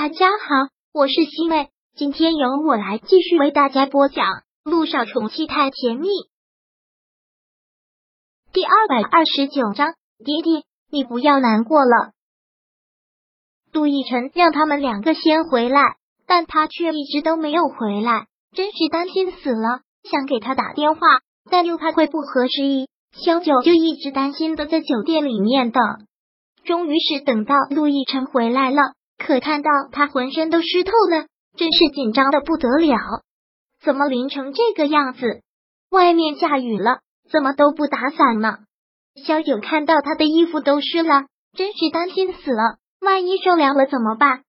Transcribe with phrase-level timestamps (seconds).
[0.00, 4.26] 大家好，我是西妹，今天由我来继续为大家播讲
[4.62, 6.06] 《路上宠妻太甜蜜》
[8.52, 9.94] 第二百二十九章。
[10.24, 12.12] 爹爹，你不要难过了。
[13.72, 15.96] 陆亦辰让他们两个先回来，
[16.28, 19.80] 但他却一直都没有回来，真是担心死了。
[20.08, 21.00] 想给他打电话，
[21.50, 22.88] 但又怕会不合时宜。
[23.10, 25.82] 萧九就一直担心的在酒店里面等，
[26.64, 28.94] 终于是等到陆亦辰回来了。
[29.18, 31.26] 可看到他浑身都湿透了，
[31.56, 32.96] 真是紧张的不得了。
[33.82, 35.42] 怎么淋成这个样子？
[35.90, 38.58] 外面下雨了，怎么都不打伞呢？
[39.26, 42.78] 小九看到他的衣服都湿了，真是担心死了。
[43.00, 44.42] 万一受凉了怎么办？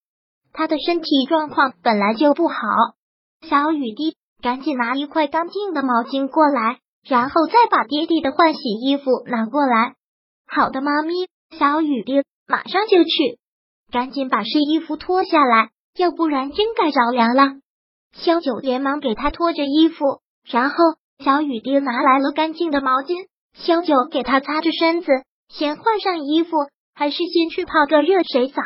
[0.54, 2.56] 他的身体状况本来就不好。
[3.42, 9.96] 小雨滴，赶紧拿一块干净的毛巾过来，然后再把爹地的换洗衣服拿过来。
[10.48, 11.28] 好的，妈咪。
[11.58, 13.39] 小雨滴马上就去。
[13.92, 17.60] 赶紧把湿衣服脱下来，要不然真该着凉了。
[18.14, 20.76] 萧九连忙给他脱着衣服，然后
[21.24, 25.12] 小雨滴拿来了干净的毛巾，萧九给他擦着身子，
[25.48, 26.58] 先换上衣服，
[26.94, 28.62] 还是先去泡个热水澡。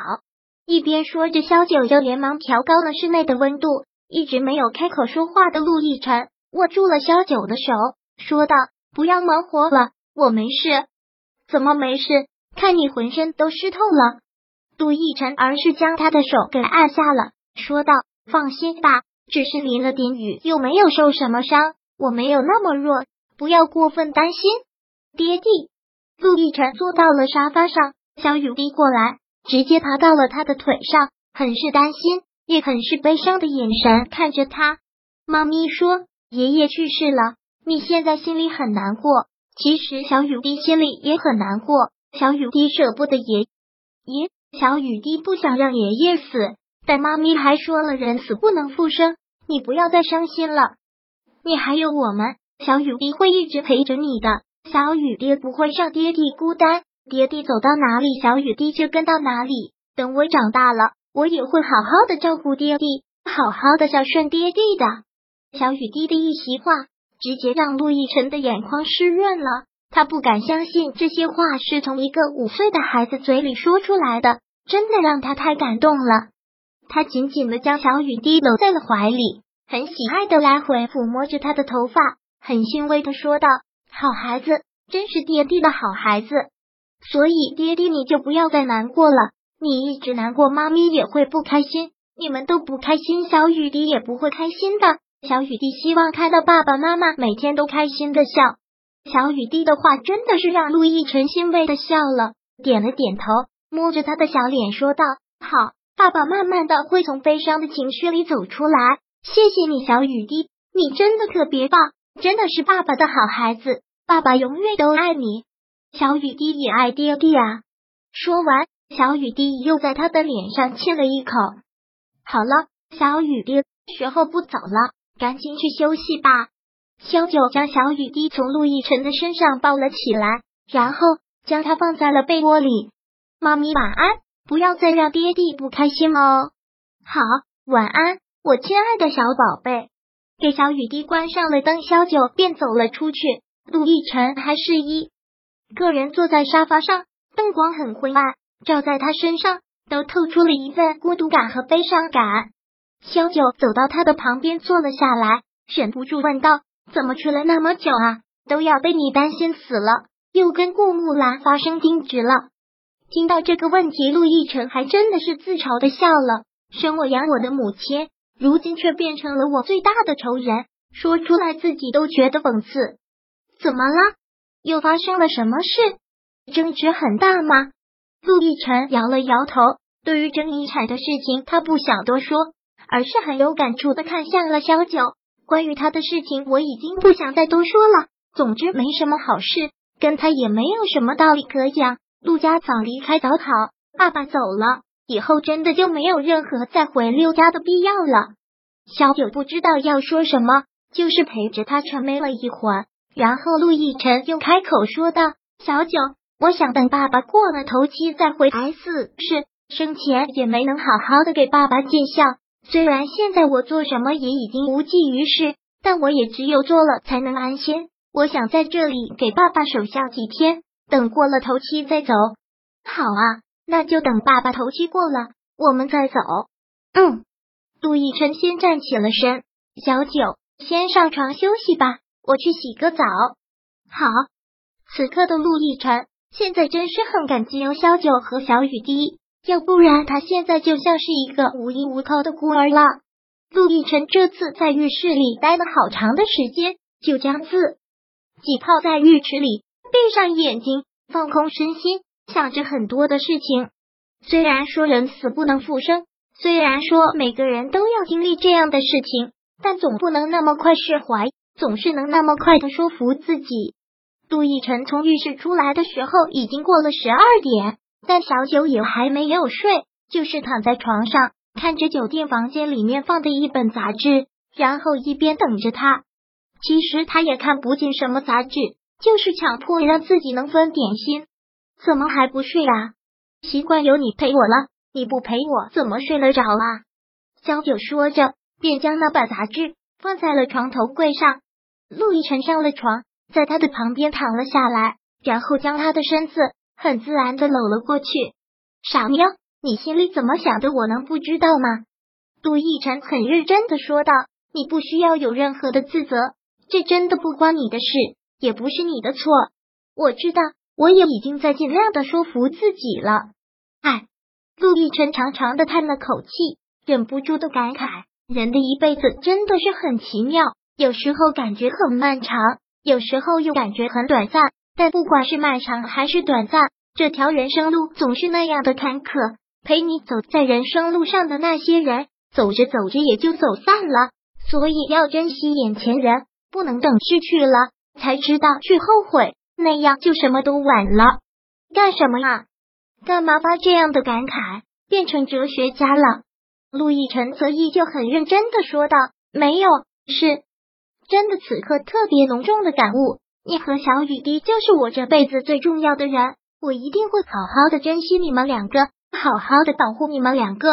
[0.66, 3.68] 一边说着，萧九就连忙调高了室内的温度。
[4.10, 7.74] 一直没有开口说话的陆亦辰握住了萧九的手，
[8.18, 8.56] 说道
[8.94, 10.86] ：“不要忙活了，我没事。
[11.48, 12.06] 怎么没事？
[12.56, 14.20] 看你浑身都湿透了。”
[14.78, 17.94] 陆亦辰而是将他的手给按下了，说道
[18.32, 23.06] ：“放心吧，只是淋了点雨，又没有受什么伤，我没有那么弱，
[23.38, 24.42] 不要过分担心。”
[25.16, 25.70] 爹地，
[26.18, 34.80] 陆亦辰坐到了沙发上，小雨滴过来，直接爬到了他的腿上，很是担心，也很是悲伤的眼神看着他。
[35.26, 37.36] 妈咪说：“爷爷去世了，
[37.66, 43.42] 你现在心里很难过。”其实小雨滴心里也很难过，小雨滴舍不得爷
[44.06, 44.30] 爷。
[44.60, 46.24] 小雨滴不想让爷爷死，
[46.86, 49.16] 但妈咪还说了人死不能复生，
[49.48, 50.76] 你不要再伤心了。
[51.44, 54.42] 你还有我们，小雨滴会一直陪着你的。
[54.72, 59.74] 小雨滴不会让爹地孤单，爹地走到哪里，小雨滴就跟到哪里。
[59.96, 64.86] 等我长大了，我也会好好的照顾爹地，好好的孝顺爹地的。
[65.58, 66.72] 小雨滴的一席话，
[67.20, 69.66] 直接让陆亦辰的眼眶湿润了。
[69.94, 76.30] 他不敢相信这些话是从一个五岁的孩子嘴里说出来的，真的让他太感动了。
[76.90, 82.02] 他紧紧的将小雨滴搂在了怀里，很喜爱的来回抚摸着他的头发，
[82.42, 83.48] 很欣慰的说道
[83.92, 86.30] ：“好孩子，真是爹地的好孩子。
[87.12, 89.30] 所以爹地你就不要再难过了，
[89.62, 94.98] 你一直难过，妈咪也会不开心，你们都不开心，小雨滴也不会开心的。
[95.28, 98.56] 小雨滴希望看到爸爸妈妈每天都开心的笑。”
[99.12, 102.34] 小雨滴的话真的是让陆亦辰欣慰的笑了，
[102.64, 103.24] 点了点头，
[103.70, 105.04] 摸着他的小脸说道
[105.40, 109.00] ：“好，爸爸慢慢的会从悲伤的情绪里走出来。
[109.24, 111.92] 谢谢你，小雨滴，你真的特别棒，
[112.22, 115.44] 真的是爸爸的好孩子，爸爸永远都爱你。
[115.92, 117.62] 小雨滴也爱爹爹啊。”
[118.14, 121.34] 说完，小雨滴又在他的脸上亲了一口。
[122.24, 123.64] 好了，小雨滴，
[123.98, 126.48] 时候不早了，赶紧去休息吧。
[127.06, 130.42] 萧九将小雨滴从陆亦辰的身上抱了起来，
[130.72, 131.00] 然后
[131.46, 132.92] 将他放在了被窝里。
[133.40, 134.18] 妈咪晚安，
[134.48, 136.52] 不要再让爹地不开心哦。
[137.06, 137.20] 好，
[137.66, 139.90] 晚安，我亲爱的小宝贝。
[140.40, 143.20] 给小雨滴关上了灯，萧九便走了出去。
[143.72, 145.10] 陆亦辰还是一
[145.76, 147.04] 个人坐在沙发上，
[147.36, 148.36] 灯光很昏暗，
[148.66, 149.60] 照在他身上
[149.90, 152.50] 都透出了一份孤独感和悲伤感。
[153.02, 156.62] 萧九走到他的旁边坐了下来，忍不住问道。
[156.92, 158.20] 怎么去了那么久啊？
[158.50, 162.50] 都要被你担心死了，又跟顾木兰发生争执了。
[163.10, 166.44] 听到这个问题，陆亦辰还真的是自嘲的笑了。
[166.72, 172.98] 生我养我的母亲，如今却变成了我最大的仇人，说出来自己都觉得讽刺。
[173.62, 174.16] 怎么了？
[174.62, 176.52] 又发生了什么事？
[176.54, 177.72] 争执很大吗？
[178.26, 179.62] 陆亦辰摇了摇头，
[180.04, 182.38] 对于争遗产的事情，他不想多说，
[182.90, 185.00] 而是很有感触的看向了萧九。
[185.54, 188.08] 关于他的事情，我已经不想再多说了。
[188.34, 189.70] 总之，没什么好事，
[190.00, 191.98] 跟他也没有什么道理可讲。
[192.24, 193.36] 陆家早离开早好，
[193.96, 198.30] 爸爸走了以后，真的就没有任何再回陆家的必要了。
[198.88, 202.86] 小九不知道要说什么，就是陪着他沉闷了一会儿。
[203.14, 205.34] 然后陆亦辰又开口说道
[205.64, 206.00] ：“小九，
[206.40, 212.24] 我想等爸爸过了头七再回 S 市，生前也没能好好的给爸爸尽孝。”
[212.64, 217.90] 虽然现在我做什么也已经无济于事，但我也只有做了才能安心。
[218.14, 222.14] 我想在这里给爸爸守孝几天，等过了头七再走。
[222.84, 226.14] 好啊，那就等爸爸头七过了，我们再走。
[226.94, 227.24] 嗯。
[227.82, 229.44] 陆亦辰先站起了身，
[229.84, 233.04] 小九，先上床休息吧，我去洗个澡。
[233.90, 234.08] 好。
[234.96, 242.82] 此刻的陆亦辰现在真是很感激有小九和小雨滴，要不然他现在就像是一个无依无靠的孤儿了。
[243.52, 247.50] 陆亦辰这次在浴室里待了好长的时间，就将自
[248.42, 252.00] 己泡在浴池里，闭上眼睛，放空身心，
[252.34, 253.70] 想着很多的事情。
[254.26, 256.06] 虽然说人死不能复生。
[256.42, 261.28] 虽然说每个人都要经历这样的事情，但总不能那么快释怀，
[261.60, 263.76] 总是能那么快的说服自己。
[264.30, 267.78] 杜奕晨从浴室出来的时候已经过了十二点，
[268.08, 276.04] 但小九也还没有睡，就是躺在床上看着酒店房间里面放的一本杂志，然后一边等着他。
[276.62, 278.60] 其实他也看不进什么杂志，
[279.02, 281.26] 就是强迫让自己能分点心。
[281.86, 282.94] 怎么还不睡啊？
[283.42, 284.68] 习惯有你陪我了。
[284.94, 286.86] 你不陪我怎么睡得着啊？
[287.42, 291.40] 小九说着，便将那本杂志放在了床头柜上。
[291.90, 293.04] 陆亦辰上了床，
[293.34, 296.40] 在他的旁边躺了下来，然后将他的身子
[296.84, 298.06] 很自然的搂了过去。
[298.84, 299.24] 傻妞，
[299.62, 300.70] 你心里怎么想的？
[300.74, 301.86] 我能不知道吗？
[302.44, 304.12] 陆亦辰很认真的说道
[304.54, 306.18] ：“你不需要有任何的自责，
[306.70, 307.86] 这真的不关你的事，
[308.38, 309.32] 也不是你的错。
[309.96, 310.42] 我知道，
[310.76, 313.30] 我也已经在尽量的说服自己了。
[313.82, 314.08] 哎。”
[314.60, 316.30] 陆亦辰长长的叹了口气，
[316.86, 320.44] 忍不住的感慨：人的一辈子真的是很奇妙，
[320.78, 322.38] 有时候感觉很漫长，
[322.84, 324.44] 有时候又感觉很短暂。
[324.76, 326.62] 但不管是漫长还是短暂，
[326.96, 329.36] 这条人生路总是那样的坎坷。
[329.64, 334.12] 陪你走在人生路上的那些人，走着走着也就走散了。
[334.50, 341.20] 所以要珍惜眼前人，不能等失去了才知道去后悔，那样就什么都晚了。
[341.74, 342.46] 干什么啊？
[343.06, 346.24] 干嘛把这样的感慨变成哲学家了？
[346.72, 348.98] 陆亦辰则依旧很认真的说道
[349.32, 349.70] ：“没有，
[350.08, 350.44] 是
[351.08, 351.38] 真的。
[351.38, 360.70] 此刻特别浓重的感悟，你和小雨滴就是我这辈子最重要的人，我一定会好好的珍惜你们两个，好好的保护你们两个。”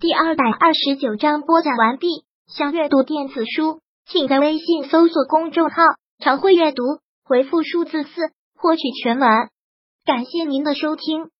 [0.00, 2.24] 第二百二十九章播讲完毕。
[2.48, 5.76] 想阅读电子书，请在微信搜索公众号
[6.18, 6.82] “常会阅读”，
[7.24, 8.10] 回复数字四
[8.56, 9.28] 获取全文。
[10.04, 11.30] 感谢您的收听。